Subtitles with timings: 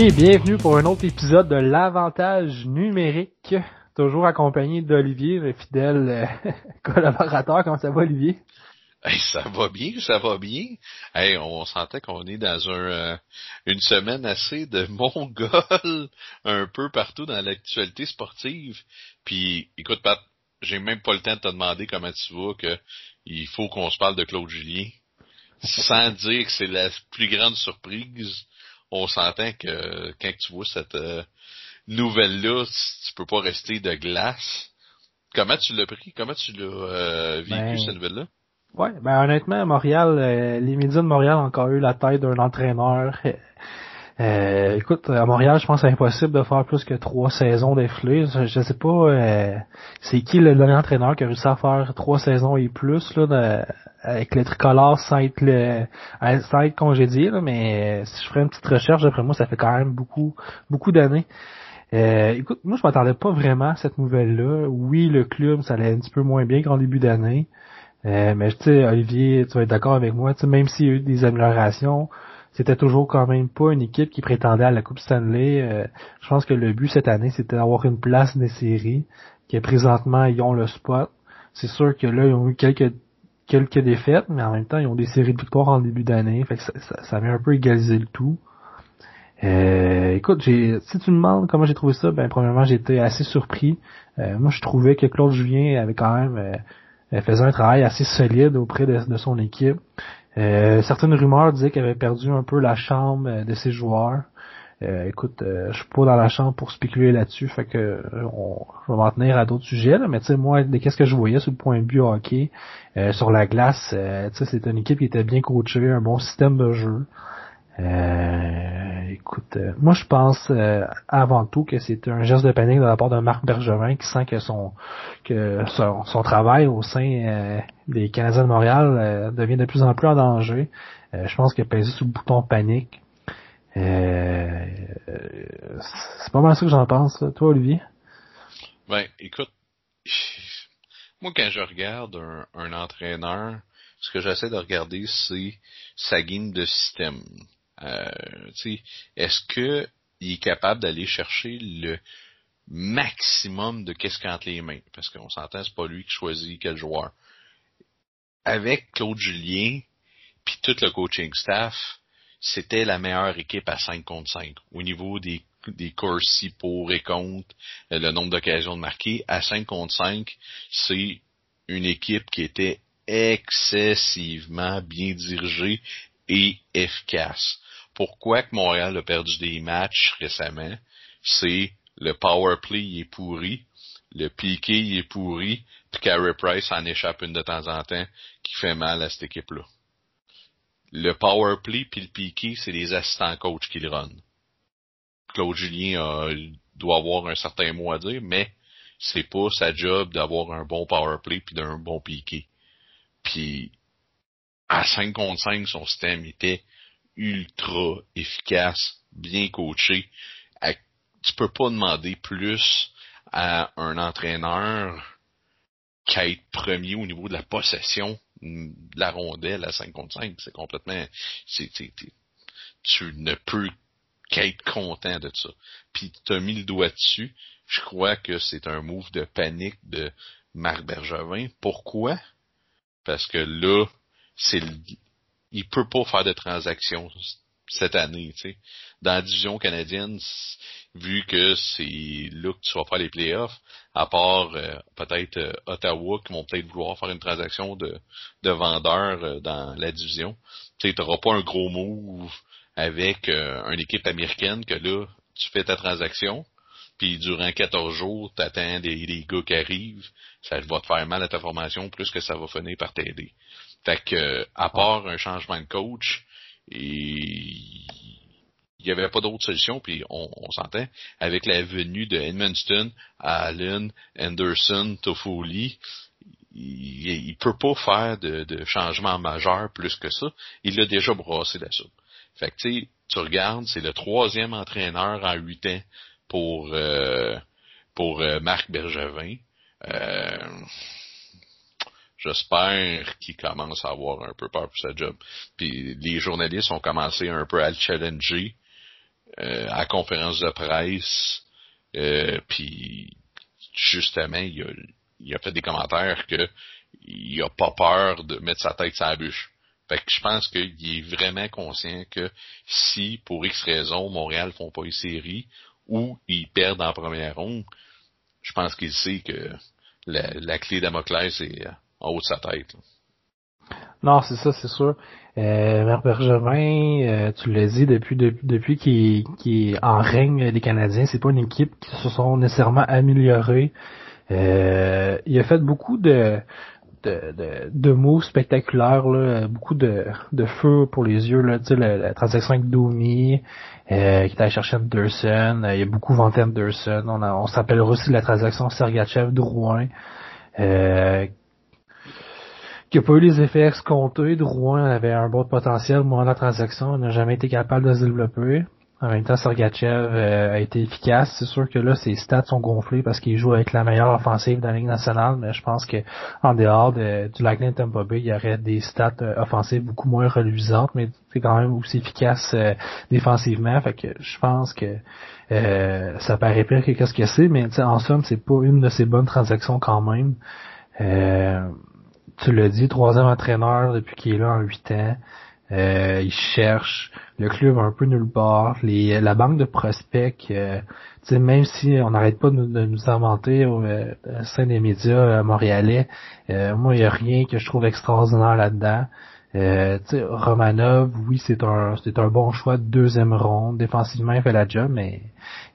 [0.00, 3.56] Et bienvenue pour un autre épisode de l'avantage numérique,
[3.96, 6.52] toujours accompagné d'Olivier, le fidèle euh,
[6.84, 7.64] collaborateur.
[7.64, 8.38] Comment ça va, Olivier?
[9.02, 10.66] Hey, ça va bien, ça va bien.
[11.16, 13.16] Hey, on sentait qu'on est dans un euh,
[13.66, 16.08] une semaine assez de mongol
[16.44, 18.80] un peu partout dans l'actualité sportive.
[19.24, 20.20] Puis, écoute, Pat,
[20.62, 22.78] j'ai même pas le temps de te demander comment tu vas, que
[23.26, 24.86] il faut qu'on se parle de Claude Julien.
[25.60, 28.46] Sans dire que c'est la plus grande surprise,
[28.90, 31.22] on s'entend que quand tu vois cette euh,
[31.86, 34.70] nouvelle-là, tu peux pas rester de glace.
[35.34, 36.12] Comment tu l'as pris?
[36.16, 38.26] Comment tu l'as euh, vécu, Ben, cette nouvelle-là?
[38.74, 42.38] Ouais, ben honnêtement, Montréal, euh, les médias de Montréal ont encore eu la tête d'un
[42.38, 43.18] entraîneur.
[44.20, 47.76] Euh, écoute, à Montréal, je pense que c'est impossible de faire plus que trois saisons
[47.76, 48.26] d'affilée.
[48.26, 49.56] Je, sais pas euh,
[50.00, 53.26] c'est qui le dernier entraîneur qui a réussi à faire trois saisons et plus là,
[53.26, 53.64] de-
[54.02, 55.84] avec le tricolore sans être le
[56.22, 59.34] euh, sans être congédié, là, mais euh, si je ferais une petite recherche, d'après moi,
[59.34, 60.34] ça fait quand même beaucoup
[60.68, 61.26] beaucoup d'années.
[61.94, 64.66] Euh, écoute, moi je m'attendais pas vraiment à cette nouvelle-là.
[64.68, 67.46] Oui, le club, ça allait un petit peu moins bien qu'en début d'année.
[68.04, 70.92] Euh, mais tu sais, Olivier, tu vas être d'accord avec moi, même s'il y a
[70.94, 72.08] eu des améliorations,
[72.58, 75.62] c'était toujours quand même pas une équipe qui prétendait à la Coupe Stanley.
[75.62, 75.86] Euh,
[76.20, 79.04] je pense que le but cette année, c'était d'avoir une place des séries,
[79.48, 81.08] que présentement, ils ont le spot.
[81.54, 82.92] C'est sûr que là, ils ont eu quelques
[83.46, 86.42] quelques défaites, mais en même temps, ils ont des séries de victoires en début d'année.
[86.46, 88.38] Fait que ça, ça, ça un peu égaliser le tout.
[89.44, 93.22] Euh, écoute, j'ai, si tu me demandes comment j'ai trouvé ça, ben premièrement, j'étais assez
[93.22, 93.78] surpris.
[94.18, 96.56] Euh, moi, je trouvais que Claude Julien avait quand même euh,
[97.12, 99.76] euh, faisait un travail assez solide auprès de son équipe.
[100.38, 104.22] Euh, certaines rumeurs disaient qu'il avait perdu un peu la chambre euh, de ses joueurs.
[104.80, 108.00] Euh, écoute, euh, je suis pas dans la chambre pour spéculer là-dessus, fait que euh,
[108.32, 109.98] on, je vais m'en tenir à d'autres sujets.
[109.98, 112.00] Là, mais tu sais, moi, de qu'est-ce que je voyais sur le point de vue
[112.00, 112.50] hockey,
[113.12, 116.56] sur la glace, tu sais, c'était une équipe qui était bien coachée, un bon système
[116.56, 117.06] de jeu.
[117.80, 122.80] Euh, écoute, euh, moi je pense euh, avant tout que c'est un geste de panique
[122.80, 124.72] de la part de Marc Bergevin qui sent que son
[125.24, 129.82] que son, son travail au sein euh, des Canadiens de Montréal euh, devient de plus
[129.82, 130.68] en plus en danger.
[131.14, 133.00] Euh, je pense a pesé sur le bouton panique.
[133.74, 135.04] C'est
[136.32, 137.22] pas mal ça que j'en pense.
[137.36, 137.80] Toi, Olivier?
[138.88, 139.52] Ben, écoute,
[141.22, 143.60] moi quand je regarde un, un entraîneur,
[144.00, 145.54] ce que j'essaie de regarder, c'est
[145.94, 147.20] sa game de système.
[147.82, 148.50] Euh,
[149.16, 149.88] est-ce que
[150.20, 151.98] il est capable d'aller chercher le
[152.66, 154.80] maximum de qu'est-ce qu'il entre les mains?
[154.92, 157.12] Parce qu'on s'entend, c'est pas lui qui choisit quel joueur.
[158.44, 159.80] Avec Claude Julien,
[160.44, 161.76] puis tout le coaching staff,
[162.40, 164.54] c'était la meilleure équipe à 5 contre 5.
[164.72, 167.54] Au niveau des, des corsi pour et contre,
[167.92, 170.36] euh, le nombre d'occasions de marquer, à 5 contre 5,
[170.70, 171.20] c'est
[171.68, 175.80] une équipe qui était excessivement bien dirigée
[176.28, 177.58] et efficace.
[177.98, 180.78] Pourquoi que Montréal a perdu des matchs récemment?
[181.20, 183.64] C'est le power play il est pourri,
[184.12, 188.06] le piqué il est pourri, puis Carey Price en échappe une de temps en temps
[188.44, 189.64] qui fait mal à cette équipe-là.
[190.92, 194.10] Le power play puis le piqué, c'est les assistants coach qui le run.
[195.34, 196.30] Claude Julien
[196.76, 198.52] doit avoir un certain mot à dire, mais
[199.00, 202.46] c'est pas sa job d'avoir un bon power play puis d'un bon piqué.
[203.24, 203.72] Puis
[204.68, 206.62] à 5 contre 5, son système était
[207.18, 210.08] ultra efficace, bien coaché.
[211.22, 212.92] Tu peux pas demander plus
[213.32, 215.04] à un entraîneur
[216.06, 220.36] qu'à être premier au niveau de la possession de la rondelle à 5 contre 5.
[220.38, 221.04] C'est complètement...
[222.82, 223.68] tu ne peux
[224.30, 225.50] qu'être content de ça.
[225.92, 227.34] Puis tu as mis le doigt dessus.
[227.66, 230.10] Je crois que c'est un move de panique de
[230.54, 231.48] Marc Bergevin.
[231.60, 232.18] Pourquoi?
[233.04, 233.86] Parce que là,
[234.36, 234.76] c'est le-
[235.52, 237.10] il peut pas faire de transactions
[237.70, 238.56] cette année, tu sais.
[239.02, 240.18] Dans la division canadienne,
[240.94, 243.56] vu que c'est là que tu vas faire les playoffs,
[243.94, 247.98] à part euh, peut-être euh, Ottawa qui vont peut-être vouloir faire une transaction de,
[248.42, 250.36] de vendeur euh, dans la division,
[250.78, 252.32] tu sais, t'auras pas un gros move
[252.76, 256.44] avec euh, une équipe américaine que là, tu fais ta transaction,
[256.96, 260.08] puis durant 14 jours, t'attends des, des gars qui arrivent,
[260.42, 263.32] ça va te faire mal à ta formation plus que ça va finir par t'aider.
[263.84, 266.24] Fait que, à part un changement de coach,
[266.70, 267.86] il
[268.84, 270.86] n'y avait pas d'autre solution, puis on, on s'entend,
[271.20, 275.78] avec la venue de Edmundston, Allen, Anderson, Toffoli,
[276.54, 280.28] il, il peut pas faire de, de changement majeur plus que ça.
[280.64, 281.92] Il l'a déjà brassé la soupe.
[282.36, 285.80] Fait que tu sais, tu regardes, c'est le troisième entraîneur en huit ans
[286.28, 287.38] pour euh,
[287.94, 289.36] pour euh, Marc Bergevin.
[289.86, 290.38] Euh,
[292.18, 295.16] J'espère qu'il commence à avoir un peu peur pour sa job.
[295.56, 298.54] Puis les journalistes ont commencé un peu à le challenger
[299.36, 301.42] à la conférence de presse,
[302.48, 303.16] puis
[303.74, 304.66] justement, il a,
[305.20, 306.48] il a fait des commentaires que
[307.02, 309.50] il a pas peur de mettre sa tête sur la bûche.
[309.88, 312.30] Fait que je pense qu'il est vraiment conscient que
[312.66, 315.46] si, pour X raison, Montréal font pas une série
[315.86, 317.64] ou ils perdent en première ronde,
[318.42, 319.50] je pense qu'il sait que
[320.06, 321.66] la, clé Damoclès est
[324.02, 324.94] Non, c'est ça, c'est sûr.
[325.36, 331.06] Euh, Bergevin, euh, tu l'as dit, depuis depuis, depuis qu'il est en règne des Canadiens,
[331.06, 333.72] c'est pas une équipe qui se sont nécessairement améliorées.
[334.30, 336.38] Euh, il a fait beaucoup de
[337.04, 341.40] de, de, de moves spectaculaires, là, beaucoup de, de feu pour les yeux.
[341.40, 343.40] Là, la, la transaction avec Domi,
[343.92, 347.04] euh, qui est allé chercher Anderson, euh, il y a beaucoup vanté Anderson.
[347.06, 349.86] On, on s'appelle aussi la transaction Sergachev-Drouin,
[350.58, 351.26] euh,
[352.90, 354.36] qui n'a pas eu les effets escomptés.
[354.36, 358.04] Drouin avait un bon potentiel moment de la transaction, n'a jamais été capable de se
[358.04, 358.64] développer.
[359.00, 361.32] En même temps, Sergachev euh, a été efficace.
[361.38, 364.58] C'est sûr que là, ses stats sont gonflés parce qu'il joue avec la meilleure offensive
[364.58, 365.98] de la Ligue nationale, mais je pense que
[366.42, 370.26] en dehors de, du Lightning Tampa il y aurait des stats euh, offensives beaucoup moins
[370.26, 372.74] reluisantes, mais c'est quand même aussi efficace euh,
[373.08, 373.80] défensivement.
[373.82, 374.96] Fait que je pense que
[376.18, 379.06] ça paraît pire que qu'est-ce que c'est, mais en somme, c'est pas une de ses
[379.06, 380.34] bonnes transactions quand même.
[382.42, 385.16] Tu l'as dit, troisième entraîneur depuis qu'il est là en huit ans.
[385.70, 388.76] Euh, ils cherchent le club un peu nulle part.
[388.82, 390.80] Les, la banque de prospects, euh,
[391.30, 394.14] même si on n'arrête pas de, nous inventer au euh,
[394.44, 396.08] sein des médias euh, montréalais,
[396.48, 399.04] euh, moi il n'y a rien que je trouve extraordinaire là-dedans.
[399.54, 403.78] Euh, Romanov, oui, c'est un c'est un bon choix de deuxième ronde.
[403.78, 405.22] Défensivement, il fait la job, mais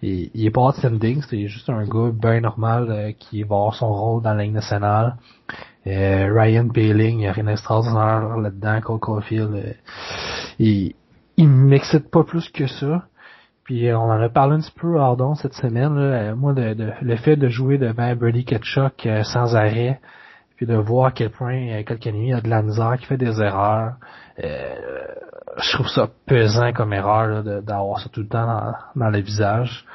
[0.02, 1.22] il, il est pas outstanding.
[1.28, 5.18] C'est juste un gars bien normal qui va avoir son rôle dans la ligne nationale.
[5.86, 8.80] Euh, Ryan Paling, il n'y a rien d'extraordinaire là-dedans.
[8.82, 9.74] Cole Caulfield, euh,
[10.60, 10.96] il,
[11.38, 13.04] il m'excite pas plus que ça.
[13.66, 15.96] Puis euh, on en a parlé un petit peu hors cette semaine.
[15.96, 16.36] Là.
[16.36, 20.00] Moi, de, le fait de jouer devant Brady Ketchuk sans arrêt,
[20.56, 23.96] puis de voir à quel point euh, a de la misère, qui fait des erreurs,
[24.38, 29.86] je trouve ça pesant comme erreur d'avoir ça tout le temps dans, dans le visage.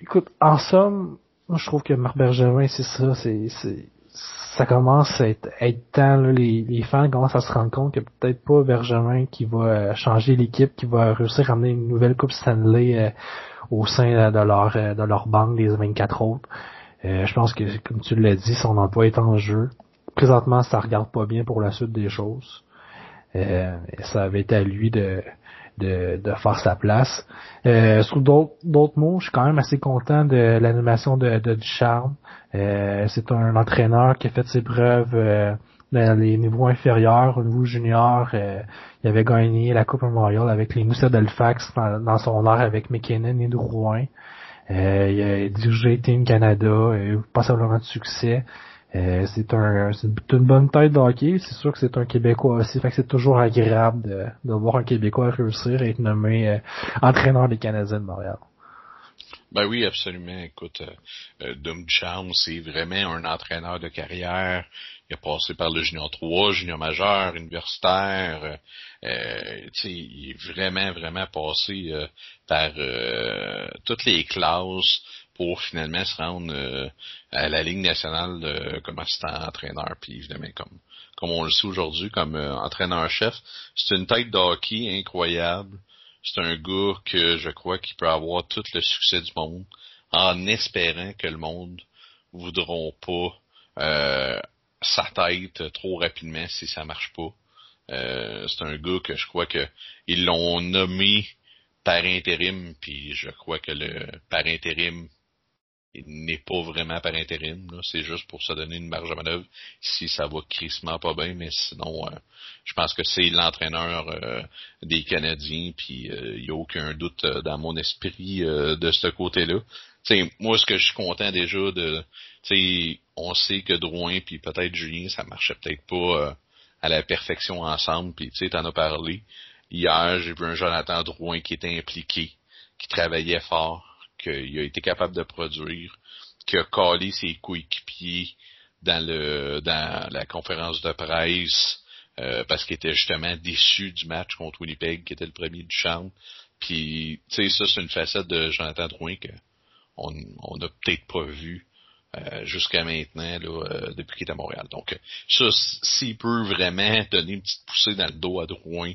[0.00, 3.48] écoute, en somme, moi, je trouve que Marc Bergevin, c'est ça, c'est
[4.56, 5.50] ça commence à être,
[5.92, 9.64] temps, les, les, fans commencent à se rendre compte que peut-être pas Bergevin qui va
[9.64, 13.10] euh, changer l'équipe, qui va réussir à amener une nouvelle Coupe Stanley euh,
[13.70, 16.48] au sein de leur euh, de leur banque des 24 autres.
[17.04, 19.68] je pense que, comme tu l'as dit, son emploi est en jeu.
[20.14, 22.64] Présentement, ça regarde pas bien pour la suite des choses.
[23.34, 25.22] ça avait été à lui de,
[25.78, 27.26] de, de faire sa place.
[27.66, 32.14] Euh, sur d'autres mots, je suis quand même assez content de l'animation de, de Ducharme.
[32.54, 35.54] Euh, c'est un entraîneur qui a fait ses preuves euh,
[35.92, 38.28] dans les niveaux inférieurs, au niveau junior.
[38.34, 38.62] Euh,
[39.02, 43.38] il avait gagné la Coupe Memorial avec les Moussa d'Alfax dans, son art avec McKinnon
[43.40, 44.04] et Drouin.
[44.70, 46.90] Euh, il a dirigé Team Canada,
[47.32, 48.44] passablement de succès.
[48.96, 49.90] Euh, c'est un,
[50.32, 51.38] une bonne tête de hockey.
[51.38, 52.80] C'est sûr que c'est un Québécois aussi.
[52.80, 56.58] Fait que c'est toujours agréable de, de voir un Québécois réussir et être nommé euh,
[57.02, 58.38] entraîneur des Canadiens de Montréal.
[59.52, 60.38] Ben oui, absolument.
[60.38, 60.82] Écoute,
[61.42, 64.64] euh, Dom Charm, c'est vraiment un entraîneur de carrière.
[65.10, 68.58] Il a passé par le junior 3, junior majeur, universitaire.
[69.04, 71.92] Euh, il est vraiment, vraiment passé
[72.48, 72.72] par
[73.84, 75.00] toutes les classes
[75.36, 76.88] pour finalement se rendre euh,
[77.30, 79.94] à la Ligue nationale comme assistant entraîneur.
[80.00, 80.78] Puis évidemment, comme,
[81.16, 83.34] comme on le sait aujourd'hui, comme euh, entraîneur-chef,
[83.74, 85.78] c'est une tête de hockey incroyable.
[86.22, 89.64] C'est un gars que je crois qu'il peut avoir tout le succès du monde
[90.10, 91.80] en espérant que le monde
[92.32, 94.40] voudront pas euh,
[94.80, 97.32] sa tête trop rapidement si ça marche pas.
[97.88, 99.66] c'est un gars que je crois que
[100.06, 101.26] ils l'ont nommé
[101.84, 105.08] par intérim, puis je crois que le par intérim
[106.06, 107.68] n'est pas vraiment par intérim.
[107.82, 109.44] C'est juste pour se donner une marge de manœuvre
[109.80, 112.16] si ça va crissement pas bien, mais sinon, euh,
[112.64, 114.42] je pense que c'est l'entraîneur euh,
[114.82, 119.60] des Canadiens, puis il euh, n'y a aucun doute dans mon esprit de ce côté-là.
[120.40, 122.04] moi, ce que je suis content déjà de,
[123.16, 126.36] on sait que Drouin puis peut-être Julien, ça marchait peut-être pas
[126.82, 129.22] à la perfection ensemble, puis tu en as parlé.
[129.70, 132.32] Hier, j'ai vu un Jonathan Drouin qui était impliqué,
[132.78, 133.85] qui travaillait fort,
[134.26, 135.96] qu'il a été capable de produire,
[136.46, 138.30] qu'il a collé ses coéquipiers
[138.82, 141.82] dans le dans la conférence de presse
[142.18, 145.76] euh, parce qu'il était justement déçu du match contre Winnipeg, qui était le premier du
[145.76, 146.10] champ.
[146.60, 151.24] Puis, tu sais, ça, c'est une facette de Jonathan Drouin qu'on on n'a peut-être pas
[151.24, 151.66] vu
[152.16, 154.66] euh, jusqu'à maintenant, là, euh, depuis qu'il est à Montréal.
[154.70, 155.44] Donc, ça,
[155.82, 158.94] s'il peut vraiment donner une petite poussée dans le dos à Drouin,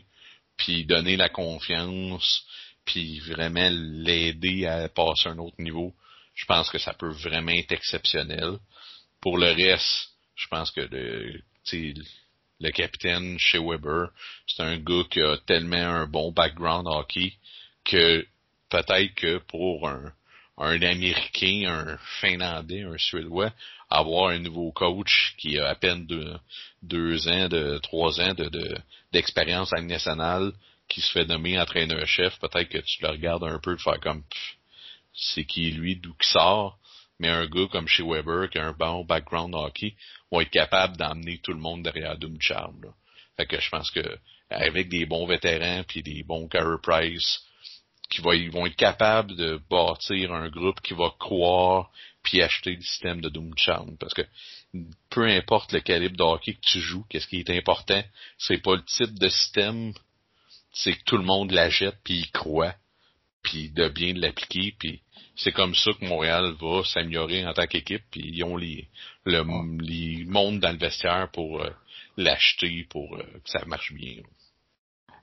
[0.57, 2.43] puis donner la confiance,
[2.91, 5.93] puis vraiment l'aider à passer un autre niveau,
[6.36, 8.57] je pense que ça peut vraiment être exceptionnel.
[9.21, 11.41] Pour le reste, je pense que le,
[12.60, 14.10] le capitaine chez Weber,
[14.45, 17.33] c'est un gars qui a tellement un bon background hockey
[17.86, 18.25] que
[18.69, 20.12] peut-être que pour un,
[20.57, 23.53] un Américain, un Finlandais, un Suédois,
[23.89, 26.36] avoir un nouveau coach qui a à peine deux,
[26.83, 28.77] deux ans, de trois ans de,
[29.13, 30.51] d'expérience à nationale,
[30.91, 34.24] qui se fait nommer entraîneur-chef, peut-être que tu le regardes un peu faire comme
[35.13, 36.77] c'est qui lui, d'où qui sort,
[37.17, 39.95] mais un gars comme chez Weber qui a un bon background hockey
[40.31, 42.83] va être capable d'emmener tout le monde derrière Doom Charm.
[42.83, 42.89] Là.
[43.38, 44.17] Fait que je pense que
[44.50, 47.39] avec des bons vétérans puis des bons Carey Price,
[48.10, 51.89] qui ils vont être capables de bâtir un groupe qui va croire
[52.21, 53.98] puis acheter le système de Doom Charm.
[53.98, 54.24] Parce que
[55.10, 58.03] peu importe le calibre de hockey que tu joues, qu'est-ce qui est important,
[58.38, 59.93] c'est pas le type de système,
[60.74, 62.75] c'est que tout le monde l'achète puis il croit,
[63.44, 65.01] puis de bien l'appliquer, puis
[65.36, 68.88] c'est comme ça que Montréal va s'améliorer en tant qu'équipe, puis ils ont les,
[69.25, 69.44] le,
[69.82, 71.70] les mondes dans le vestiaire pour euh,
[72.18, 74.18] l'acheter, pour euh, que ça marche bien.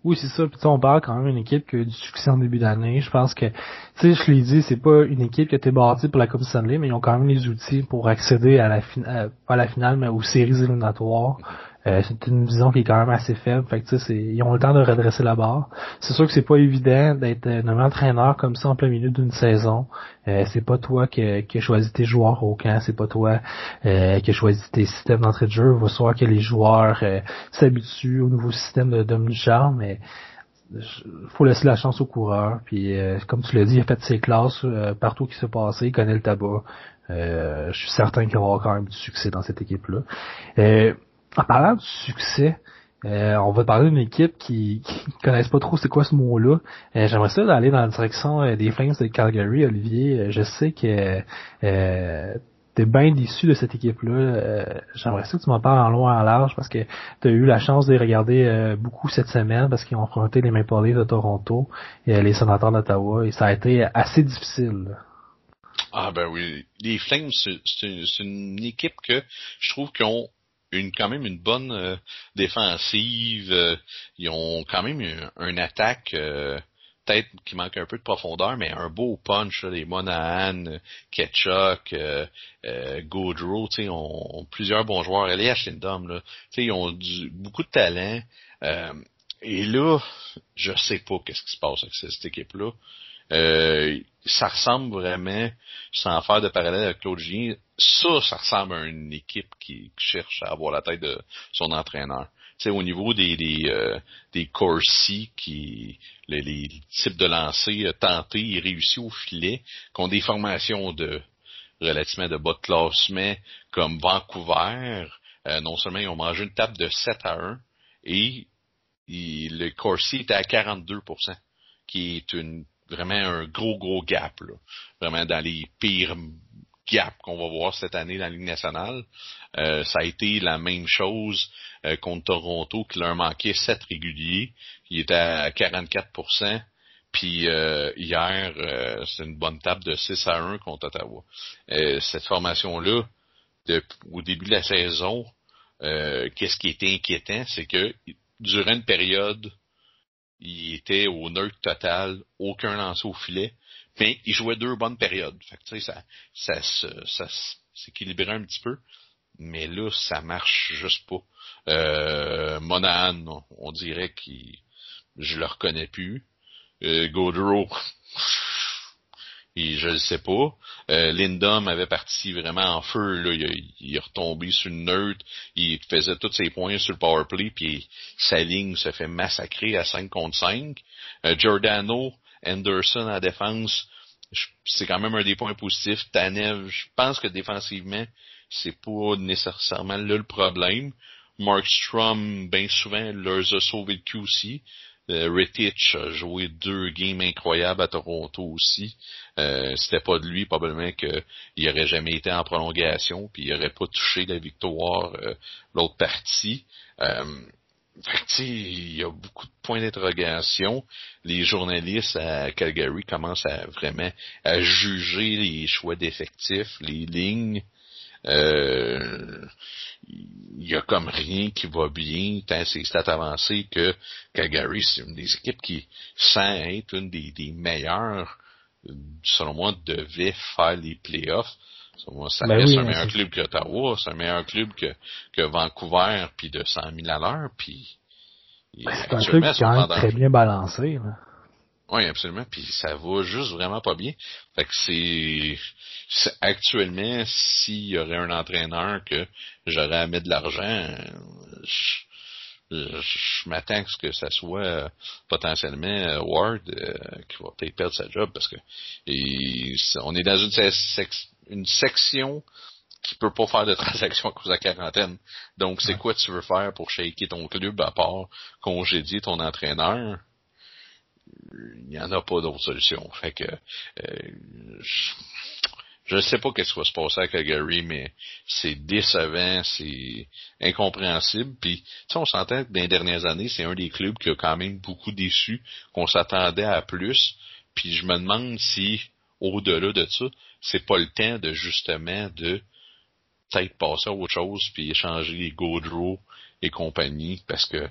[0.05, 0.47] Oui, c'est ça.
[0.47, 3.01] Puis on parle quand même d'une équipe qui a eu du succès en début d'année.
[3.01, 3.55] Je pense que, tu
[3.97, 6.43] sais, je l'ai dit, c'est pas une équipe qui a été bâtie pour la Coupe
[6.43, 9.57] Stanley, mais ils ont quand même les outils pour accéder à la, finale, pas à
[9.57, 11.39] la finale, mais aux séries éliminatoires.
[11.87, 13.67] Euh, c'est une vision qui est quand même assez faible.
[13.69, 15.69] Fait que, c'est, ils ont le temps de redresser la barre.
[16.01, 19.31] C'est sûr que c'est pas évident d'être un entraîneur comme ça en plein milieu d'une
[19.31, 19.87] saison.
[20.27, 23.41] Euh, c'est pas toi qui, qui as choisi tes joueurs au camp, c'est pas toi
[23.87, 25.73] euh, qui as choisi tes systèmes d'entrée de jeu.
[25.77, 27.21] Il va falloir que les joueurs euh,
[27.53, 29.29] s'habituent au nouveau système de Dom
[29.77, 30.01] mais
[31.31, 32.61] faut laisser la chance au coureur.
[32.67, 32.95] Puis
[33.27, 34.67] comme tu l'as dit, il a fait ses classes
[35.01, 36.63] partout il s'est passé, il connaît le tabac.
[37.09, 40.01] je suis certain qu'il va avoir quand même du succès dans cette équipe-là.
[41.37, 42.59] En parlant de succès,
[43.05, 46.59] euh, on va parler d'une équipe qui, qui connaissent pas trop c'est quoi ce mot-là.
[46.97, 50.33] Euh, j'aimerais ça d'aller dans la direction euh, des Flames de Calgary, Olivier.
[50.33, 51.23] je sais que
[51.63, 52.35] euh,
[52.75, 54.83] t'es bien déçu de cette équipe-là.
[54.95, 56.85] J'aimerais ça que tu m'en parles en loin en large parce que
[57.21, 60.41] tu as eu la chance de les regarder beaucoup cette semaine parce qu'ils ont affronté
[60.41, 61.69] les Maple Leafs de Toronto
[62.07, 64.97] et les Sénateurs d'Ottawa et ça a été assez difficile.
[65.93, 69.23] Ah ben oui, les Flames, c'est une équipe que
[69.59, 70.29] je trouve qu'ils ont
[70.73, 71.97] une quand même une bonne euh,
[72.37, 73.53] défensive.
[73.53, 73.77] Euh,
[74.19, 76.59] ils ont quand même une, attaque euh,
[77.05, 79.65] peut-être qui manque un peu de profondeur, mais un beau punch.
[79.65, 80.79] les Monahan,
[81.11, 82.27] Ketchuk, euh,
[83.05, 85.31] Gaudreau, ils ont, plusieurs bons joueurs.
[85.31, 86.23] Elias Lindom, là,
[86.57, 88.21] ils ont du, beaucoup de talent.
[89.43, 89.99] et là,
[90.55, 92.73] je sais pas qu'est-ce qui se passe avec cette équipe-là.
[93.33, 95.51] Euh, ça ressemble vraiment,
[95.93, 100.43] sans faire de parallèle avec Claude Gien, ça, ça ressemble à une équipe qui, cherche
[100.43, 101.21] à avoir la tête de
[101.53, 102.29] son entraîneur.
[102.59, 103.99] sais, au niveau des des, euh,
[104.33, 109.63] des Corsi, qui les, les, types de lancers tentés et réussis au filet,
[109.95, 111.23] qui ont des formations de
[111.81, 113.37] relativement de bas de classement
[113.71, 115.07] comme Vancouver,
[115.47, 117.61] euh, non seulement ils ont mangé une table de 7 à 1
[118.05, 118.49] et
[119.09, 121.37] le Corsi était à 42%
[121.87, 124.41] qui est une vraiment un gros, gros gap.
[124.41, 124.55] Là.
[125.01, 126.17] Vraiment dans les pires
[126.91, 129.05] gaps qu'on va voir cette année dans la Ligue nationale.
[129.57, 131.51] Euh, ça a été la même chose
[131.85, 134.53] euh, contre Toronto qui leur manquait 7 réguliers.
[134.91, 136.63] Il était à 44%
[137.11, 138.53] puis euh, hier,
[139.07, 141.25] c'est une bonne table de 6 à 1 contre Ottawa.
[142.01, 143.03] cette formation-là,
[144.13, 145.25] au début de la saison,
[145.81, 147.95] qu'est-ce qui était inquiétant, c'est que
[148.41, 149.51] durant une période
[150.41, 153.53] il était au neutre total, aucun lancé au filet,
[153.99, 155.39] mais il jouait deux bonnes périodes.
[156.35, 157.29] Ça,
[157.75, 158.77] s'équilibrait un petit peu,
[159.39, 161.23] mais là, ça marche juste pas.
[161.69, 164.59] Euh, Monahan, on, dirait qu'il
[165.17, 166.25] je le reconnais plus.
[166.83, 167.69] Euh, Gaudreau,
[169.59, 170.55] je ne sais pas.
[170.91, 173.33] Euh, Lindom avait parti vraiment en feu, là.
[173.81, 175.25] Il, est retombé sur une neutre,
[175.57, 179.77] il faisait tous ses points sur le power play, puis sa ligne se fait massacrer
[179.77, 180.79] à 5 contre 5.
[181.27, 182.13] Euh, Giordano,
[182.45, 183.89] Anderson à défense,
[184.65, 186.11] c'est quand même un des points positifs.
[186.13, 188.07] Tanev, je pense que défensivement,
[188.51, 190.93] c'est pas nécessairement là le problème.
[191.39, 194.63] Mark Strom, bien souvent, leur a sauvé le cul aussi.
[195.11, 195.47] Euh,
[195.95, 198.97] a joué deux games incroyables à Toronto aussi.
[199.39, 203.71] Euh, C'était pas de lui, probablement qu'il aurait jamais été en prolongation, puis il aurait
[203.71, 205.35] pas touché la victoire euh,
[205.75, 206.67] l'autre partie.
[207.01, 207.25] Euh,
[208.39, 210.85] il y a beaucoup de points d'interrogation.
[211.25, 214.11] Les journalistes à Calgary commencent à vraiment
[214.45, 217.63] à juger les choix d'effectifs, les lignes.
[218.27, 219.45] Euh,
[220.09, 223.95] il y a comme rien qui va bien, tant c'est stats avancé que
[224.35, 225.87] Calgary, c'est une des équipes qui,
[226.17, 228.39] sans être une des meilleures,
[229.23, 231.57] selon moi, devait faire les playoffs.
[231.99, 234.95] Ça ben reste un meilleur club que Ottawa, c'est un meilleur club que,
[235.33, 237.99] que Vancouver, puis de 100 000 à l'heure, puis...
[238.85, 240.95] Ben, c'est un club qui est très bien balancé.
[240.95, 241.17] Là.
[241.91, 242.45] Oui, absolument.
[242.51, 244.13] Puis ça va juste vraiment pas bien.
[244.55, 244.75] Fait que
[246.09, 249.27] c'est, actuellement, s'il y aurait un entraîneur que
[249.67, 250.97] j'aurais à mettre de l'argent,
[252.71, 254.89] je, m'attends à ce que ça soit euh,
[255.31, 256.93] potentiellement Ward euh,
[257.27, 258.57] qui va peut-être perdre sa job parce que
[260.03, 260.51] on est dans une,
[261.49, 262.43] une section
[263.03, 265.19] qui peut pas faire de transaction à cause de la quarantaine.
[265.57, 268.29] Donc, c'est quoi tu veux faire pour shaker ton club à part
[268.61, 270.19] congédier ton entraîneur?
[271.53, 273.09] il n'y en a pas d'autre solution.
[273.21, 274.81] Fait que euh,
[276.05, 278.13] je ne sais pas qu'est-ce qui va se passer à Calgary, mais
[278.47, 280.27] c'est décevant, c'est
[280.61, 281.55] incompréhensible.
[281.61, 284.57] Puis, on s'entend que dans les dernières années, c'est un des clubs qui a quand
[284.57, 285.63] même beaucoup déçu,
[285.93, 287.35] qu'on s'attendait à plus.
[287.75, 289.03] Puis je me demande si,
[289.39, 290.25] au-delà de ça,
[290.61, 292.61] c'est pas le temps de justement de
[293.51, 296.19] peut-être passer à autre chose puis échanger les Gaudreau
[296.61, 297.89] et compagnie, parce que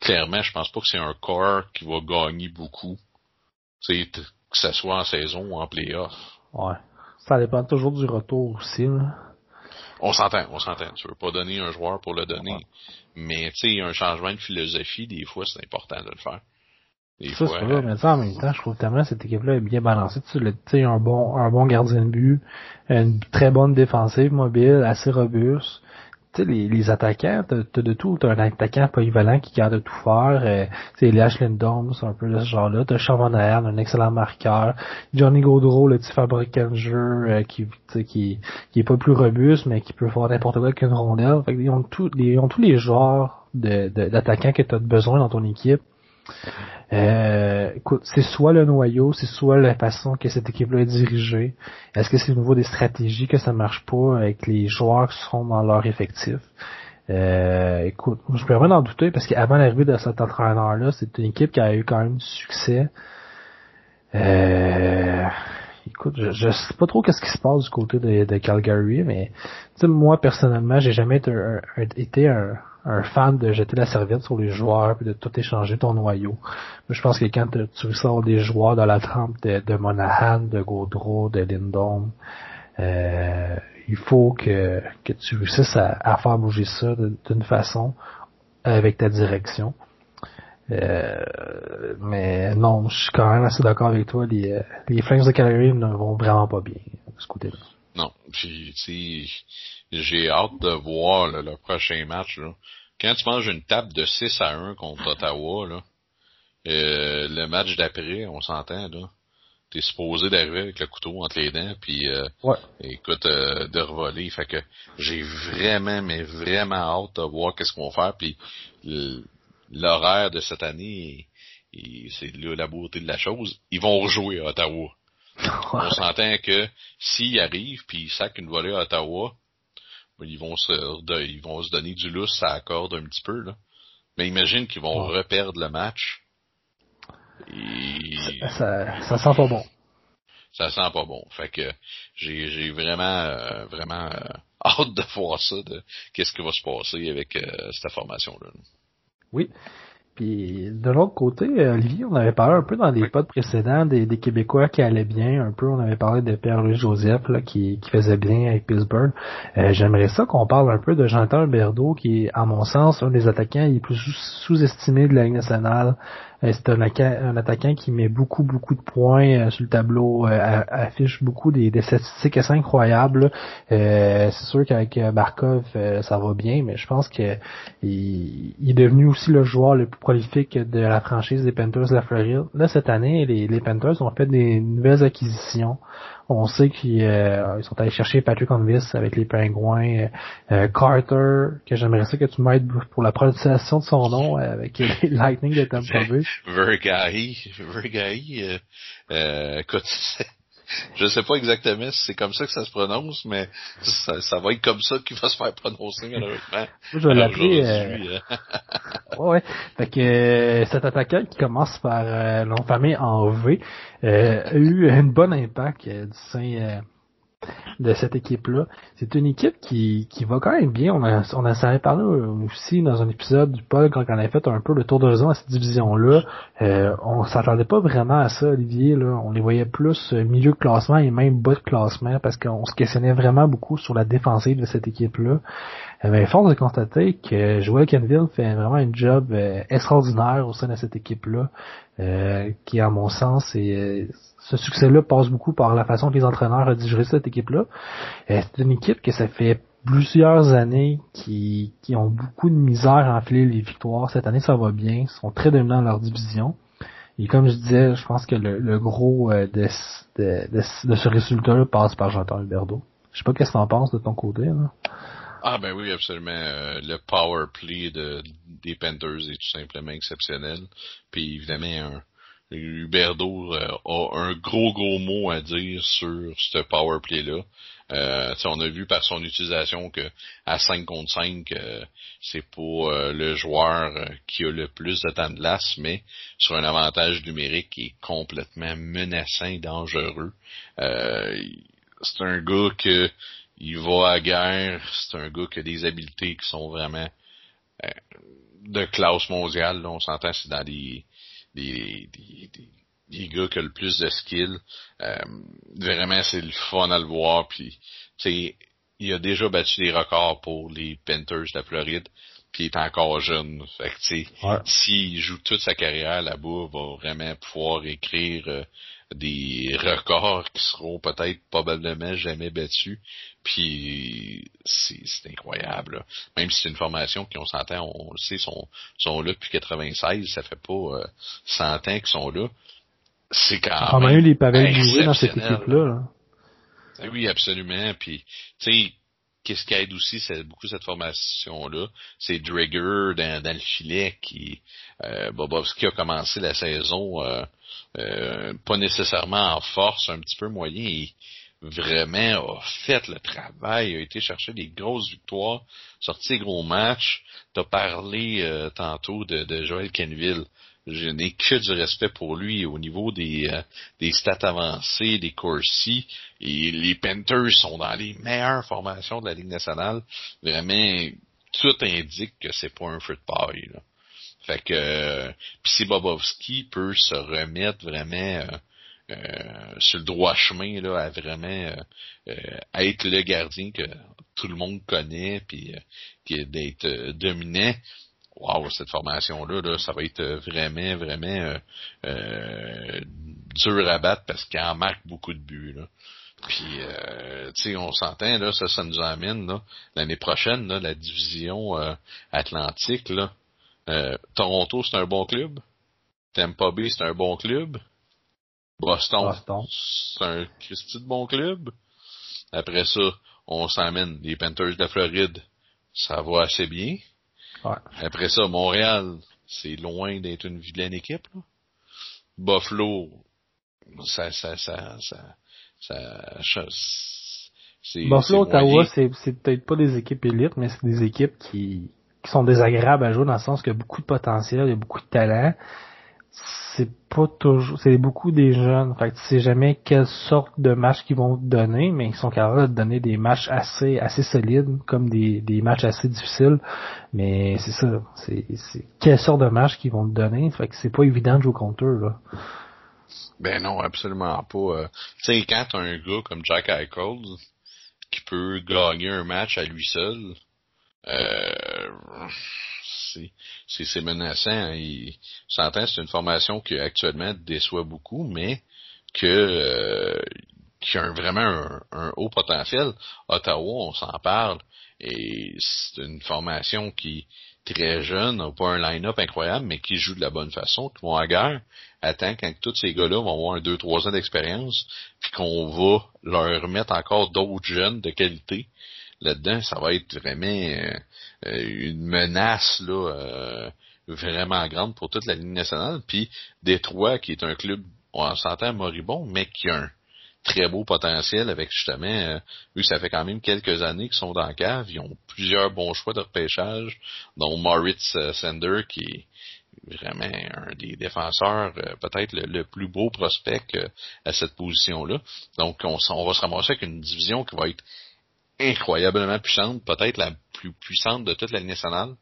[0.00, 2.96] clairement, je pense pas que c'est un corps qui va gagner beaucoup.
[3.80, 4.22] C'est que
[4.52, 6.14] ce soit en saison ou en playoff.
[6.52, 6.76] Ouais.
[7.18, 9.16] Ça dépend toujours du retour aussi, là.
[10.00, 10.92] On s'entend, on s'entend.
[10.94, 12.66] Tu veux pas donner un joueur pour le donner.
[13.14, 16.40] Mais, tu sais, un changement de philosophie, des fois, c'est important de le faire.
[17.20, 19.60] Des ça, fois, vrai, mais ça, en même temps, je trouve tellement cette équipe-là est
[19.60, 20.20] bien balancée.
[20.30, 22.40] Tu sais, un bon, un bon gardien de but,
[22.90, 25.82] une très bonne défensive mobile, assez robuste
[26.44, 28.18] les, les attaquants, t'as de tout.
[28.20, 30.42] T'as un attaquant polyvalent qui garde tout faire.
[30.44, 30.66] Euh,
[30.98, 32.84] tu sais, Lindholm, c'est un peu de ce genre-là.
[32.84, 34.74] T'as Sean un excellent marqueur.
[35.14, 37.66] Johnny Gaudreau, le petit fabricant de jeu euh, qui,
[38.06, 38.40] qui,
[38.72, 41.42] qui est pas plus robuste, mais qui peut faire n'importe quoi qu'une rondelle.
[41.44, 45.18] Fait ils ont tous les, ont tous les genres d'attaquants de, que tu as besoin
[45.18, 45.80] dans ton équipe.
[46.92, 51.54] Euh, écoute, c'est soit le noyau, c'est soit la façon que cette équipe-là est dirigée.
[51.94, 55.18] Est-ce que c'est au niveau des stratégies que ça marche pas avec les joueurs qui
[55.24, 56.38] seront dans leur effectif?
[57.08, 61.26] Euh, écoute, je peux vraiment en douter parce qu'avant l'arrivée de cet entraîneur-là, c'est une
[61.26, 62.88] équipe qui a eu quand même du succès.
[64.14, 65.24] Euh,
[65.86, 69.30] écoute, je, je sais pas trop qu'est-ce qui se passe du côté de, Calgary, mais
[69.82, 71.18] moi personnellement, j'ai jamais
[71.96, 72.56] été un, un
[73.02, 76.36] fan de jeter la serviette sur les joueurs et de tout échanger ton noyau.
[76.88, 80.62] Mais je pense que quand tu sors des joueurs dans la trempe de, Monahan, de
[80.62, 82.12] Gaudreau, de Lindholm,
[82.78, 83.56] euh,
[83.88, 86.94] il faut que, que tu réussisses à, faire bouger ça
[87.28, 87.94] d'une façon
[88.64, 89.74] avec ta direction.
[90.70, 91.24] Euh,
[92.00, 94.26] mais non, je suis quand même assez d'accord avec toi.
[94.26, 96.74] Les, les Flames de Calgary ne vont vraiment pas bien
[97.06, 97.58] de ce côté-là.
[97.96, 98.74] Non, puis
[99.92, 102.38] j'ai hâte de voir le prochain match.
[102.38, 102.52] Là.
[103.00, 105.82] Quand tu manges une table de 6 à 1 contre Ottawa, là,
[106.66, 109.10] euh, le match d'après, on s'entend, là.
[109.70, 112.28] T'es supposé d'arriver avec le couteau entre les dents, puis euh,
[112.80, 114.30] écoute, euh, de revoler.
[114.30, 114.62] Fait que
[114.96, 118.16] j'ai vraiment, mais vraiment hâte de voir qu'est-ce qu'on va faire.
[118.16, 118.36] Puis
[119.72, 121.26] l'horaire de cette année,
[122.10, 123.58] c'est la beauté de la chose.
[123.72, 124.88] Ils vont rejouer à Ottawa.
[125.72, 129.34] On s'entend que s'ils arrivent puis ils sacent une volée à Ottawa,
[130.20, 130.72] ils vont se
[131.24, 133.56] ils vont se donner du lousse, ça accorde un petit peu là.
[134.16, 136.22] Mais imagine qu'ils vont reperdre le match.
[138.56, 139.62] Ça, ça, sent pas bon.
[140.52, 141.22] Ça sent pas bon.
[141.30, 141.70] Fait que
[142.14, 144.32] j'ai j'ai vraiment euh, vraiment euh,
[144.64, 145.82] hâte de voir ça, de
[146.14, 148.50] qu'est-ce qui va se passer avec euh, cette formation là.
[149.32, 149.50] Oui.
[150.16, 154.06] Puis de l'autre côté, Olivier, on avait parlé un peu dans des pods précédents des,
[154.06, 155.68] des, Québécois qui allaient bien, un peu.
[155.68, 159.12] On avait parlé de Pierre-Louis Joseph là, qui, qui faisait bien avec Pittsburgh.
[159.58, 163.02] Euh, j'aimerais ça qu'on parle un peu de Jonathan Berdo, qui est, à mon sens,
[163.02, 163.96] un des attaquants les plus
[164.46, 165.96] sous-estimés de la Ligue nationale.
[166.44, 170.62] Euh, c'est un, attaquant qui met beaucoup, beaucoup de points euh, sur le tableau, euh,
[170.68, 173.30] affiche beaucoup des, statistiques assez incroyables.
[173.68, 175.64] c'est sûr qu'avec Barkov,
[176.02, 177.36] ça va bien, mais je pense que
[177.82, 181.94] il, est devenu aussi le joueur le plus prolifique de la franchise des Panthers de
[181.94, 182.44] la Floride.
[182.54, 185.78] Là, cette année, les Panthers ont fait des nouvelles acquisitions.
[186.28, 190.08] On sait qu'ils euh, sont allés chercher Patrick Onvis avec les Pingouins,
[190.50, 194.52] euh, Carter, que j'aimerais ça que tu m'aides pour la prononciation de son nom euh,
[194.52, 196.22] avec les Lightning de Tampa Bay.
[196.46, 198.58] Vergahi, Vergahi,
[199.12, 199.84] euh, écoute,
[200.96, 203.48] je sais pas exactement si c'est comme ça que ça se prononce, mais
[203.82, 206.66] ça, ça va être comme ça qu'il va se faire prononcer malheureusement.
[206.92, 207.62] Je vais l'appeler.
[207.64, 208.18] Euh...
[209.18, 209.42] ouais.
[209.76, 213.60] Fait que euh, cet attaquant qui commence par euh, famille en V
[214.04, 216.82] euh, a eu un bon impact euh, du sein
[217.80, 218.66] de cette équipe-là.
[218.96, 220.94] C'est une équipe qui, qui va quand même bien.
[220.94, 224.28] On a, on a savait parlé aussi dans un épisode du Paul quand on avait
[224.28, 226.22] fait un peu le tour d'horizon à cette division-là.
[226.62, 228.96] Euh, on s'attendait pas vraiment à ça, Olivier.
[228.96, 229.20] Là.
[229.24, 232.64] On les voyait plus euh, milieu de classement et même bas de classement parce qu'on
[232.64, 235.40] se questionnait vraiment beaucoup sur la défensive de cette équipe-là.
[236.04, 240.52] Euh, mais force de constater que Joel Kenville fait vraiment un job euh, extraordinaire au
[240.52, 241.50] sein de cette équipe-là,
[242.66, 244.08] qui à mon sens est
[244.48, 247.64] ce succès-là passe beaucoup par la façon que les entraîneurs ont digéré cette équipe-là.
[248.30, 252.92] Euh, c'est une équipe que ça fait plusieurs années qui, qui ont beaucoup de misère
[252.92, 254.10] à enfiler les victoires.
[254.10, 255.02] Cette année, ça va bien.
[255.02, 256.54] Ils sont très dominants dans leur division.
[257.18, 259.66] Et comme je disais, je pense que le, gros euh, de,
[260.16, 262.82] de, de, ce résultat-là passe par Jonathan Huberdo.
[263.12, 264.42] Je sais pas qu'est-ce que t'en penses de ton côté.
[264.44, 264.70] Là.
[265.42, 266.30] Ah ben oui, absolument.
[266.30, 268.22] Euh, le power play de,
[268.62, 270.58] des Panthers est tout simplement exceptionnel.
[271.10, 272.02] Puis évidemment, un,
[272.50, 277.42] Huberdo euh, a un gros gros mot à dire sur ce power play là.
[277.92, 280.10] Euh, on a vu par son utilisation que
[280.44, 281.84] à 5 contre 5, euh,
[282.20, 286.02] c'est pas euh, le joueur qui a le plus de temps de glace, mais
[286.36, 290.32] sur un avantage numérique qui est complètement menaçant et dangereux.
[290.78, 293.08] c'est un gars que
[293.58, 297.08] il va à guerre, c'est un gars qui a des habiletés qui sont vraiment
[298.64, 299.86] de classe mondiale.
[299.86, 301.04] on s'entend, c'est dans des
[301.56, 302.50] des, des,
[303.08, 304.58] des, gars qui ont le plus de skill.
[305.00, 305.18] Euh,
[305.76, 307.48] vraiment, c'est le fun à le voir.
[307.48, 307.78] Puis,
[308.98, 312.08] il a déjà battu des records pour les Panthers de la Floride.
[312.52, 313.62] Puis il est encore jeune.
[313.76, 314.26] Fait que, tu
[314.64, 318.64] s'il joue toute sa carrière là-bas, il va vraiment pouvoir écrire euh,
[319.14, 322.98] des records qui seront peut-être probablement jamais battus.
[323.44, 326.04] Puis c'est incroyable.
[326.36, 328.66] Même si c'est une formation qui, on s'entend, on le sait, sont,
[328.98, 331.06] sont là depuis 96, ça fait pas euh,
[331.44, 332.48] 100 ans qu'ils sont là.
[333.30, 334.02] C'est quand même.
[334.02, 336.02] On a eu les Pavel dans cette équipe-là.
[336.98, 337.92] Ben oui, absolument.
[337.98, 338.24] Puis,
[338.58, 338.92] tu sais,
[339.46, 341.86] qu'est-ce qui aide aussi beaucoup cette formation-là,
[342.18, 344.60] c'est Dragger dans, dans, le filet qui
[345.04, 347.44] euh, Bobovski a commencé la saison euh,
[347.98, 350.84] euh, pas nécessairement en force, un petit peu moyen.
[350.84, 351.10] Et,
[351.62, 355.62] vraiment a fait le travail, a été chercher des grosses victoires,
[356.00, 357.24] sorti des gros matchs.
[357.54, 360.44] T'as parlé euh, tantôt de, de Joël Kenville.
[360.86, 363.62] Je n'ai que du respect pour lui au niveau des, euh,
[363.98, 366.06] des stats avancées, des coursies.
[366.40, 370.02] Et les Panthers sont dans les meilleures formations de la Ligue nationale.
[370.42, 371.08] Vraiment,
[371.52, 373.80] tout indique que c'est pas un feu de.
[374.42, 375.32] Fait que euh,
[375.64, 378.46] si Bobovski peut se remettre vraiment
[379.08, 381.76] euh, sur le droit chemin là, à vraiment euh,
[382.28, 383.84] euh, être le gardien que
[384.34, 385.72] tout le monde connaît, puis
[386.28, 387.72] d'être dominant.
[388.36, 391.54] Waouh, cette formation-là, là, ça va être vraiment, vraiment
[393.54, 395.72] dur à battre parce qu'il en marque beaucoup de buts.
[395.72, 395.88] Là.
[396.46, 396.80] Puis,
[397.54, 399.62] tu sais, on s'entend, là, ça, ça nous amène, là,
[399.94, 401.74] l'année prochaine, là, la division
[402.30, 403.32] atlantique, là,
[404.34, 405.60] Toronto, c'est un bon club.
[406.34, 407.78] Tampa Bay, c'est un bon club.
[408.78, 409.34] Boston,
[409.70, 411.70] c'est un Christy de bon club.
[412.52, 413.00] Après ça,
[413.46, 415.42] on s'emmène les Panthers de la Floride.
[415.94, 416.98] Ça va assez bien.
[418.00, 421.26] Après ça, Montréal, c'est loin d'être une vilaine équipe.
[422.38, 423.08] Buffalo,
[424.04, 425.36] ça, ça, ça, ça,
[425.80, 426.64] ça,
[427.94, 431.90] Buffalo, Ottawa, c'est, c'est peut-être pas des équipes élites, mais c'est des équipes qui,
[432.22, 434.70] qui sont désagréables à jouer dans le sens qu'il y a beaucoup de potentiel, il
[434.70, 435.54] y a beaucoup de talent
[436.76, 438.94] c'est pas toujours, c'est beaucoup des jeunes.
[438.98, 442.14] Fait que tu sais jamais quelle sorte de match qu'ils vont te donner, mais ils
[442.14, 446.58] sont capables de donner des matchs assez, assez solides, comme des, des matchs assez difficiles.
[447.12, 450.50] Mais c'est ça, c'est, c'est quelle sorte de match qu'ils vont te donner.
[450.50, 452.18] Fait que c'est pas évident de jouer contre eux, là.
[453.38, 454.58] Ben non, absolument pas.
[454.58, 457.18] Euh, tu sais, quand t'as un gars comme Jack Eichel,
[458.10, 460.34] qui peut gagner un match à lui seul,
[461.08, 461.88] euh,
[463.66, 464.72] c'est menaçant.
[464.72, 465.14] Il
[465.48, 468.62] s'entend, c'est une formation qui actuellement déçoit beaucoup, mais
[469.14, 470.22] que euh,
[470.80, 472.92] qui a vraiment un, haut potentiel.
[473.28, 474.58] Ottawa, on s'en parle,
[475.00, 477.26] et c'est une formation qui
[477.64, 481.02] très jeune, n'a pas un line-up incroyable, mais qui joue de la bonne façon, qui
[481.02, 481.60] vont à guerre.
[482.00, 484.86] Attends quand tous ces gars-là vont avoir un 2-3 ans d'expérience,
[485.20, 488.68] puis qu'on va leur mettre encore d'autres jeunes de qualité
[489.20, 490.98] là-dedans, ça va être vraiment euh,
[491.42, 493.70] une menace là euh,
[494.06, 496.00] vraiment grande pour toute la ligne nationale.
[496.06, 496.30] Puis
[496.62, 499.90] Détroit, qui est un club, on s'entend moribond, mais qui a un
[500.44, 502.38] très beau potentiel avec justement, euh,
[502.74, 505.70] que ça fait quand même quelques années qu'ils sont dans la cave, ils ont plusieurs
[505.70, 506.98] bons choix de repêchage,
[507.36, 509.26] dont Moritz Sender qui
[509.86, 513.66] vraiment un des défenseurs, euh, peut-être le, plus beau prospect
[514.24, 515.20] à cette position-là.
[515.58, 517.84] Donc, on, on va se ramasser avec une division qui va être
[518.58, 522.14] incroyablement puissante, peut-être la plus puissante de toute la nationale.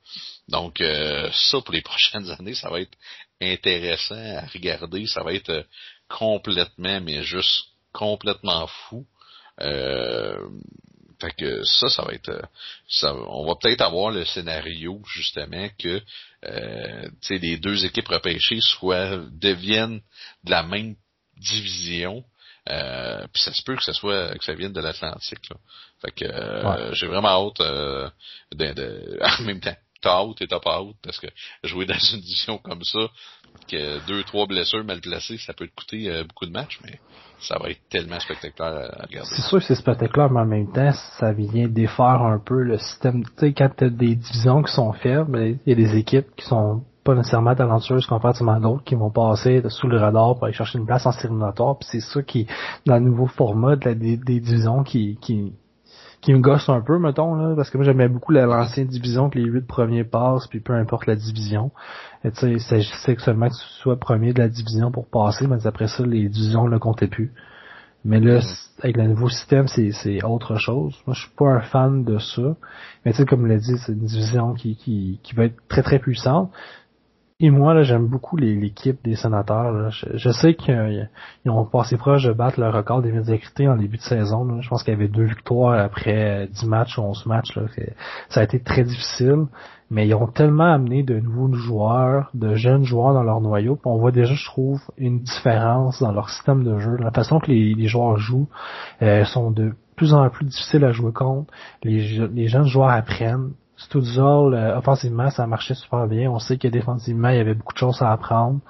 [0.49, 2.97] Donc euh, ça pour les prochaines années, ça va être
[3.41, 5.63] intéressant à regarder, ça va être euh,
[6.09, 9.07] complètement, mais juste complètement fou.
[9.61, 10.49] Euh,
[11.21, 12.49] fait que ça, ça va être,
[12.89, 16.03] ça, on va peut-être avoir le scénario justement que,
[16.45, 20.01] euh, les deux équipes repêchées soient deviennent
[20.43, 20.97] de la même
[21.37, 22.25] division
[22.71, 25.49] euh, puis ça se peut que ça soit que ça vienne de l'Atlantique.
[26.01, 28.09] Fait que euh, j'ai vraiment hâte euh,
[28.55, 29.77] de, de, en même temps.
[30.01, 31.29] T'as hâte et t'as pas hâte parce que
[31.63, 33.09] jouer dans une division comme ça,
[33.71, 37.01] que deux, trois blessures mal placées, ça peut te coûter euh, beaucoup de matchs, mais
[37.41, 39.31] ça va être tellement spectaculaire à regarder.
[39.35, 42.79] C'est sûr que c'est spectaculaire, mais en même temps, ça vient défaire un peu le
[42.79, 43.25] système.
[43.25, 46.45] Tu sais, quand t'as des divisions qui sont faibles, il y a des équipes qui
[46.47, 50.55] sont pas nécessairement talentueuses comparativement à d'autres qui vont passer sous le radar pour aller
[50.55, 51.79] chercher une place en séminatoire.
[51.79, 52.47] Puis c'est ça qui,
[52.87, 55.53] dans le nouveau format de la, des, divisions qui, qui,
[56.23, 59.39] qui me gosse un peu, mettons, là, parce que moi j'aimais beaucoup l'ancienne division que
[59.39, 61.71] les huit premiers passent, puis peu importe la division.
[62.25, 65.89] Tu sais, c'est seulement que tu sois premier de la division pour passer, mais après
[65.89, 67.33] ça, les divisions ne comptaient plus.
[68.07, 68.41] Mais là,
[68.83, 70.95] avec le nouveau système, c'est autre chose.
[71.07, 72.55] Moi, je suis pas un fan de ça.
[73.05, 75.83] Mais tu sais, comme l'a dit, c'est une division qui, qui, qui va être très
[75.83, 76.51] très puissante.
[77.41, 79.91] Et moi, là, j'aime beaucoup l'équipe des sénateurs.
[79.91, 81.09] Je, sais qu'ils
[81.47, 84.61] ont passé proche de battre le record des médiocrités en début de saison.
[84.61, 87.59] Je pense qu'il y avait deux victoires après 10 matchs ou 11 matchs.
[88.29, 89.47] Ça a été très difficile.
[89.91, 93.79] Mais ils ont tellement amené de nouveaux joueurs, de jeunes joueurs dans leur noyau.
[93.85, 96.97] on voit déjà, je trouve, une différence dans leur système de jeu.
[96.99, 98.49] La façon que les, joueurs jouent
[99.03, 101.53] euh, sont de plus en plus difficiles à jouer contre.
[101.83, 103.51] Les jeunes joueurs apprennent.
[103.77, 106.31] Studzol, euh, offensivement, ça marchait super bien.
[106.31, 108.61] On sait que défensivement, il y avait beaucoup de choses à apprendre.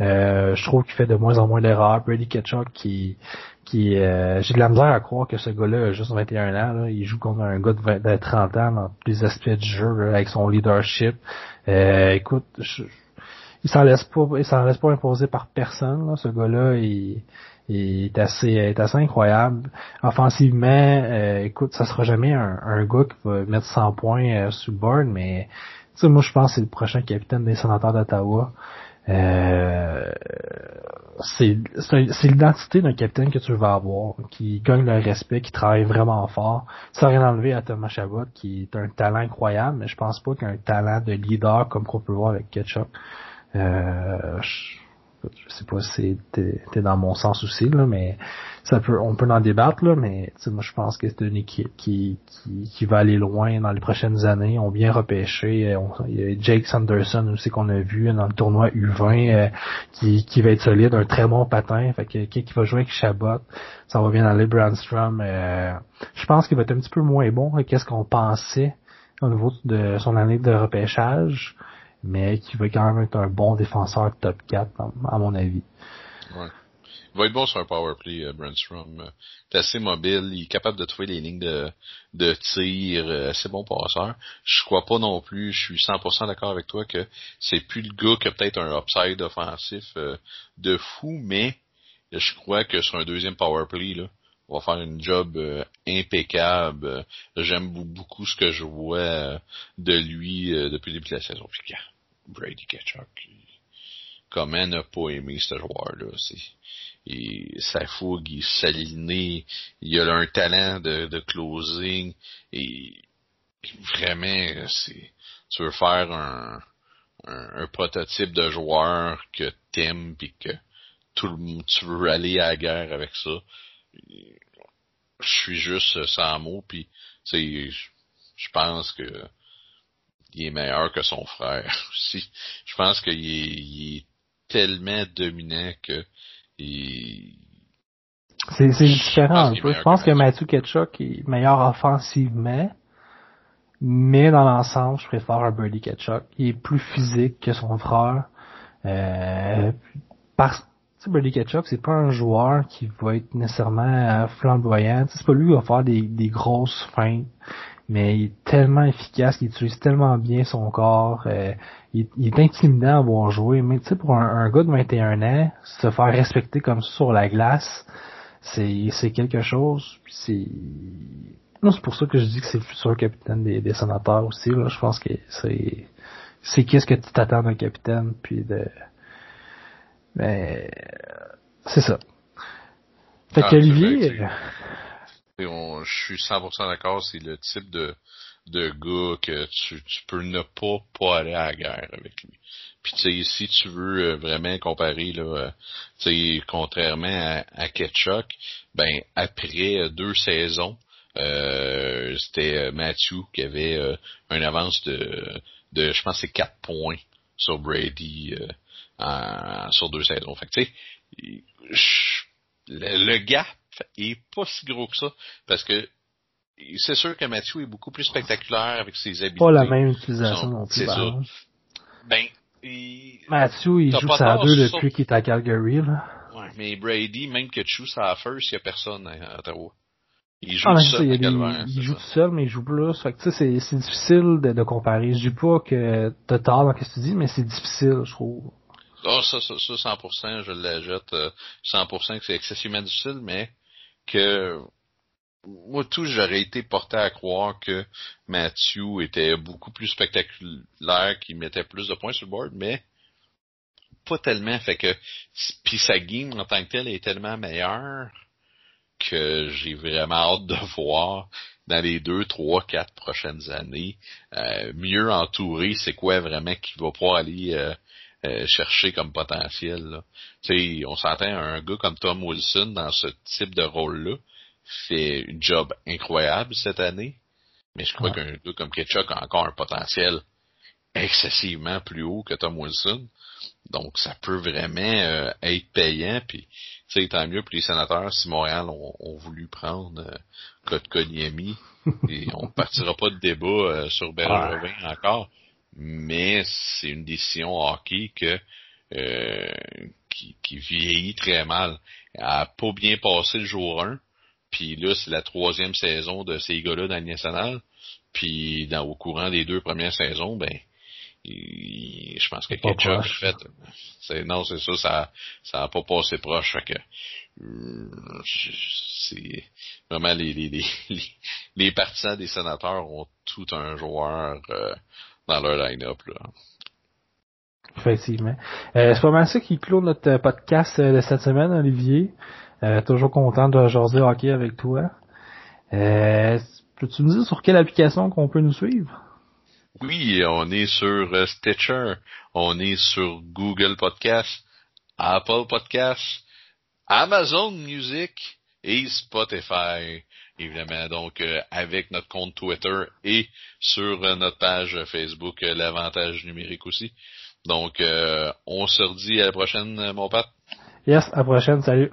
[0.00, 2.02] Euh, je trouve qu'il fait de moins en moins d'erreurs.
[2.04, 3.16] Brady Ketchuk, qui,
[3.64, 6.72] qui euh, j'ai de la misère à croire que ce gars-là a juste 21 ans.
[6.74, 6.90] Là.
[6.90, 10.28] Il joue comme un gars de, 30 ans dans tous les aspects du jeu, avec
[10.28, 11.16] son leadership.
[11.66, 12.44] écoute,
[13.64, 16.14] il s'en laisse pas, il s'en laisse pas imposer par personne.
[16.16, 17.22] Ce gars-là, il
[17.70, 19.70] est assez, est assez incroyable.
[20.02, 24.50] Offensivement, euh, écoute, ça sera jamais un, un, gars qui va mettre 100 points euh,
[24.50, 25.48] sur le board, mais
[26.02, 28.52] moi je pense que c'est le prochain capitaine des sénateurs d'Ottawa.
[29.08, 30.10] Euh,
[31.22, 31.58] c'est
[32.22, 36.66] l'identité d'un capitaine que tu vas avoir, qui gagne le respect, qui travaille vraiment fort,
[36.92, 40.34] sans rien enlever à Thomas Chabot, qui est un talent incroyable, mais je pense pas
[40.34, 42.88] qu'un talent de leader comme qu'on peut voir avec Ketchup.
[43.54, 44.76] Euh, je
[45.48, 48.16] sais pas si t'es dans mon sens aussi là, mais
[48.64, 51.70] ça peut, on peut en débattre là, mais moi je pense que c'est une équipe
[51.76, 54.58] qui, qui, qui va aller loin dans les prochaines années.
[54.58, 55.76] On vient repêcher,
[56.08, 59.48] il y a Jake Sanderson aussi qu'on a vu dans le tournoi U20 euh,
[59.92, 62.80] qui, qui va être solide, un très bon patin, fait que qui, qui va jouer
[62.80, 63.40] avec Chabot,
[63.88, 65.20] ça va bien aller Brandstrom.
[65.20, 65.74] Euh,
[66.14, 68.74] je pense qu'il va être un petit peu moins bon qu'est-ce qu'on pensait
[69.20, 71.56] au niveau de son année de repêchage?
[72.02, 74.70] Mais qui va quand même être un bon défenseur top 4,
[75.10, 75.62] à mon avis.
[76.34, 76.48] Ouais.
[77.12, 79.00] Il va être bon sur un power play, euh, Brandstrom.
[79.00, 81.70] Euh, assez mobile, il est capable de trouver les lignes de,
[82.14, 84.14] de tir, euh, assez bon passeur.
[84.44, 87.06] Je crois pas non plus, je suis 100% d'accord avec toi que
[87.40, 89.96] c'est plus le gars qui a peut-être un upside offensif
[90.58, 91.56] de fou, mais
[92.12, 94.08] je crois que sur un deuxième power play, là,
[94.48, 95.38] on va faire une job
[95.86, 97.04] impeccable.
[97.36, 99.40] J'aime beaucoup ce que je vois
[99.78, 101.48] de lui depuis le début de la saison.
[102.30, 103.08] Brady Ketchuk,
[104.28, 106.06] comment n'a pas aimé ce joueur-là?
[107.58, 109.44] Sa fougue, il s'aligne,
[109.80, 112.14] il a un talent de, closing
[112.52, 113.02] et
[113.94, 115.12] vraiment, c'est
[115.50, 116.62] tu veux faire un,
[117.72, 120.50] prototype de joueur que t'aimes puis que
[121.14, 123.42] tout le, tu veux aller à la guerre avec ça.
[125.20, 126.64] Je suis juste sans mots
[128.40, 129.28] je pense que
[130.32, 132.30] il est meilleur que son frère aussi.
[132.64, 134.06] Je pense qu'il est, est,
[134.48, 136.04] tellement dominant que
[136.58, 137.36] il...
[138.58, 142.70] c'est différent Je, je pense que, Matthew Ketchuk est meilleur offensivement,
[143.80, 146.24] mais dans l'ensemble, je préfère un Birdie Ketchuk.
[146.36, 148.24] Il est plus physique que son frère.
[148.84, 149.72] Euh,
[150.36, 150.66] parce
[151.06, 155.06] Birdie Ketchuk, c'est pas un joueur qui va être nécessairement flamboyant.
[155.08, 157.26] C'est pas lui qui va faire des, des grosses feintes
[157.90, 161.52] mais il est tellement efficace, il utilise tellement bien son corps, euh,
[161.92, 165.52] il, est intimidant à voir jouer, mais tu sais, pour un, gars de 21 ans,
[165.64, 167.84] se faire respecter comme ça sur la glace,
[168.42, 170.46] c'est, c'est quelque chose, c'est...
[171.64, 174.24] Non, c'est pour ça que je dis que c'est le futur capitaine des, des sénateurs
[174.24, 175.88] aussi, là, je pense que c'est...
[176.42, 178.68] c'est qu'est-ce que tu t'attends d'un capitaine, puis de...
[180.14, 180.70] Mais
[181.66, 181.98] c'est ça.
[183.32, 184.16] Fait Ah, qu'Olivier,
[185.42, 187.94] je suis 100% d'accord, c'est le type de,
[188.46, 192.38] de gars que tu, tu peux ne pas, pas aller à la guerre avec lui.
[192.82, 195.50] Puis tu sais, si tu veux euh, vraiment comparer, là, euh,
[196.00, 198.26] tu sais, contrairement à, à Ketchuk,
[198.74, 200.78] ben après deux saisons,
[201.16, 203.96] euh, c'était euh, Matthew qui avait euh,
[204.30, 205.40] une avance de,
[205.72, 206.96] de je pense c'est 4 points
[207.36, 208.48] sur Brady euh,
[208.98, 210.34] en- sur deux saisons.
[210.36, 210.60] Fait que
[212.68, 213.46] le, le gap
[213.98, 215.12] est pas si gros que ça
[215.46, 215.88] parce que
[216.76, 219.38] c'est sûr que Matthew est beaucoup plus spectaculaire avec ses habiletés.
[219.38, 220.74] pas la même utilisation non plus.
[220.74, 220.92] c'est ça.
[220.92, 221.26] exemple.
[222.06, 222.24] Ben,
[222.62, 226.04] il- Matthew, il joue pas ça à tort, deux depuis qu'il est à Calgary, là.
[226.34, 229.72] ouais, mais Brady, même que Chou ça à first, il y a personne à Ottawa.
[230.42, 231.06] Il joue Ah, tout ça, seul
[231.68, 232.98] il, joue tout seul, mais il joue plus.
[233.02, 235.12] Fait que, tu sais, c'est, c'est difficile de, de comparer.
[235.12, 238.12] Je dis pas que t'as tort dans ce que tu dis, mais c'est difficile, je
[238.12, 238.50] trouve.
[239.04, 241.30] Ah, ça, ça, ça, 100%, je l'ajoute, euh,
[241.64, 243.50] 100% que c'est excessivement difficile, mais
[244.10, 244.60] que
[245.46, 247.84] moi, tout, j'aurais été porté à croire que
[248.28, 252.82] Matthew était beaucoup plus spectaculaire, qu'il mettait plus de points sur le board, mais
[254.04, 254.58] pas tellement.
[254.58, 254.94] Fait que,
[255.64, 258.10] puis sa game en tant que telle est tellement meilleure
[258.98, 261.28] que j'ai vraiment hâte de voir
[261.66, 263.96] dans les deux, trois, quatre prochaines années,
[264.34, 267.72] euh, mieux entouré, c'est quoi vraiment qu'il va pouvoir aller euh,
[268.26, 269.82] euh, chercher comme potentiel.
[269.82, 270.04] Là.
[270.42, 274.16] Tu sais, on s'entend un gars comme Tom Wilson dans ce type de rôle-là
[274.88, 277.16] fait une job incroyable cette année,
[277.74, 278.14] mais je crois Ouais.
[278.14, 280.20] qu'un gars comme Ketchuk a encore un potentiel
[280.94, 283.06] excessivement plus haut que Tom Wilson.
[283.70, 286.20] Donc, ça peut vraiment euh, être payant.
[286.26, 286.46] Puis,
[286.88, 290.16] tu sais, tant mieux pour les sénateurs si Montréal ont, ont voulu prendre euh,
[290.66, 291.56] Kotkaniemi.
[292.08, 295.30] et on partira pas de débat euh, sur Bergevin encore.
[295.76, 298.38] Mais c'est une décision hockey que
[298.94, 299.52] euh,
[300.08, 301.78] qui, qui vieillit très mal.
[302.14, 304.00] Elle a pas bien passé le jour 1.
[304.50, 307.60] Puis là, c'est la troisième saison de ces gars-là dans le national.
[308.12, 310.58] Puis dans, au courant des deux premières saisons, ben
[311.24, 313.36] il- je pense que Ketchup fait
[314.00, 316.78] c'est non c'est ça ça ça a pas passé proche fait que
[319.08, 319.44] c'est
[319.90, 321.02] vraiment les les, les les
[321.56, 324.74] les partisans des sénateurs ont tout un joueur euh,
[325.30, 325.98] dans leur line-up.
[327.76, 328.34] Effectivement.
[328.76, 332.10] Euh, c'est pas mal ça qui clôt notre euh, podcast euh, de cette semaine, Olivier.
[332.62, 334.90] Euh, toujours content de jaser hockey avec toi.
[335.72, 336.38] Euh,
[336.76, 338.90] peux-tu nous dire sur quelle application qu'on peut nous suivre?
[339.80, 341.94] Oui, on est sur Stitcher,
[342.34, 344.44] on est sur Google Podcast,
[344.98, 346.02] Apple Podcast,
[346.86, 348.12] Amazon Music
[348.64, 350.02] et Spotify.
[350.40, 353.28] Évidemment, donc euh, avec notre compte Twitter et
[353.60, 356.92] sur euh, notre page Facebook, euh, l'avantage numérique aussi.
[357.44, 360.26] Donc, euh, on se redit à la prochaine, mon Pat.
[360.86, 361.92] Yes, à la prochaine, salut.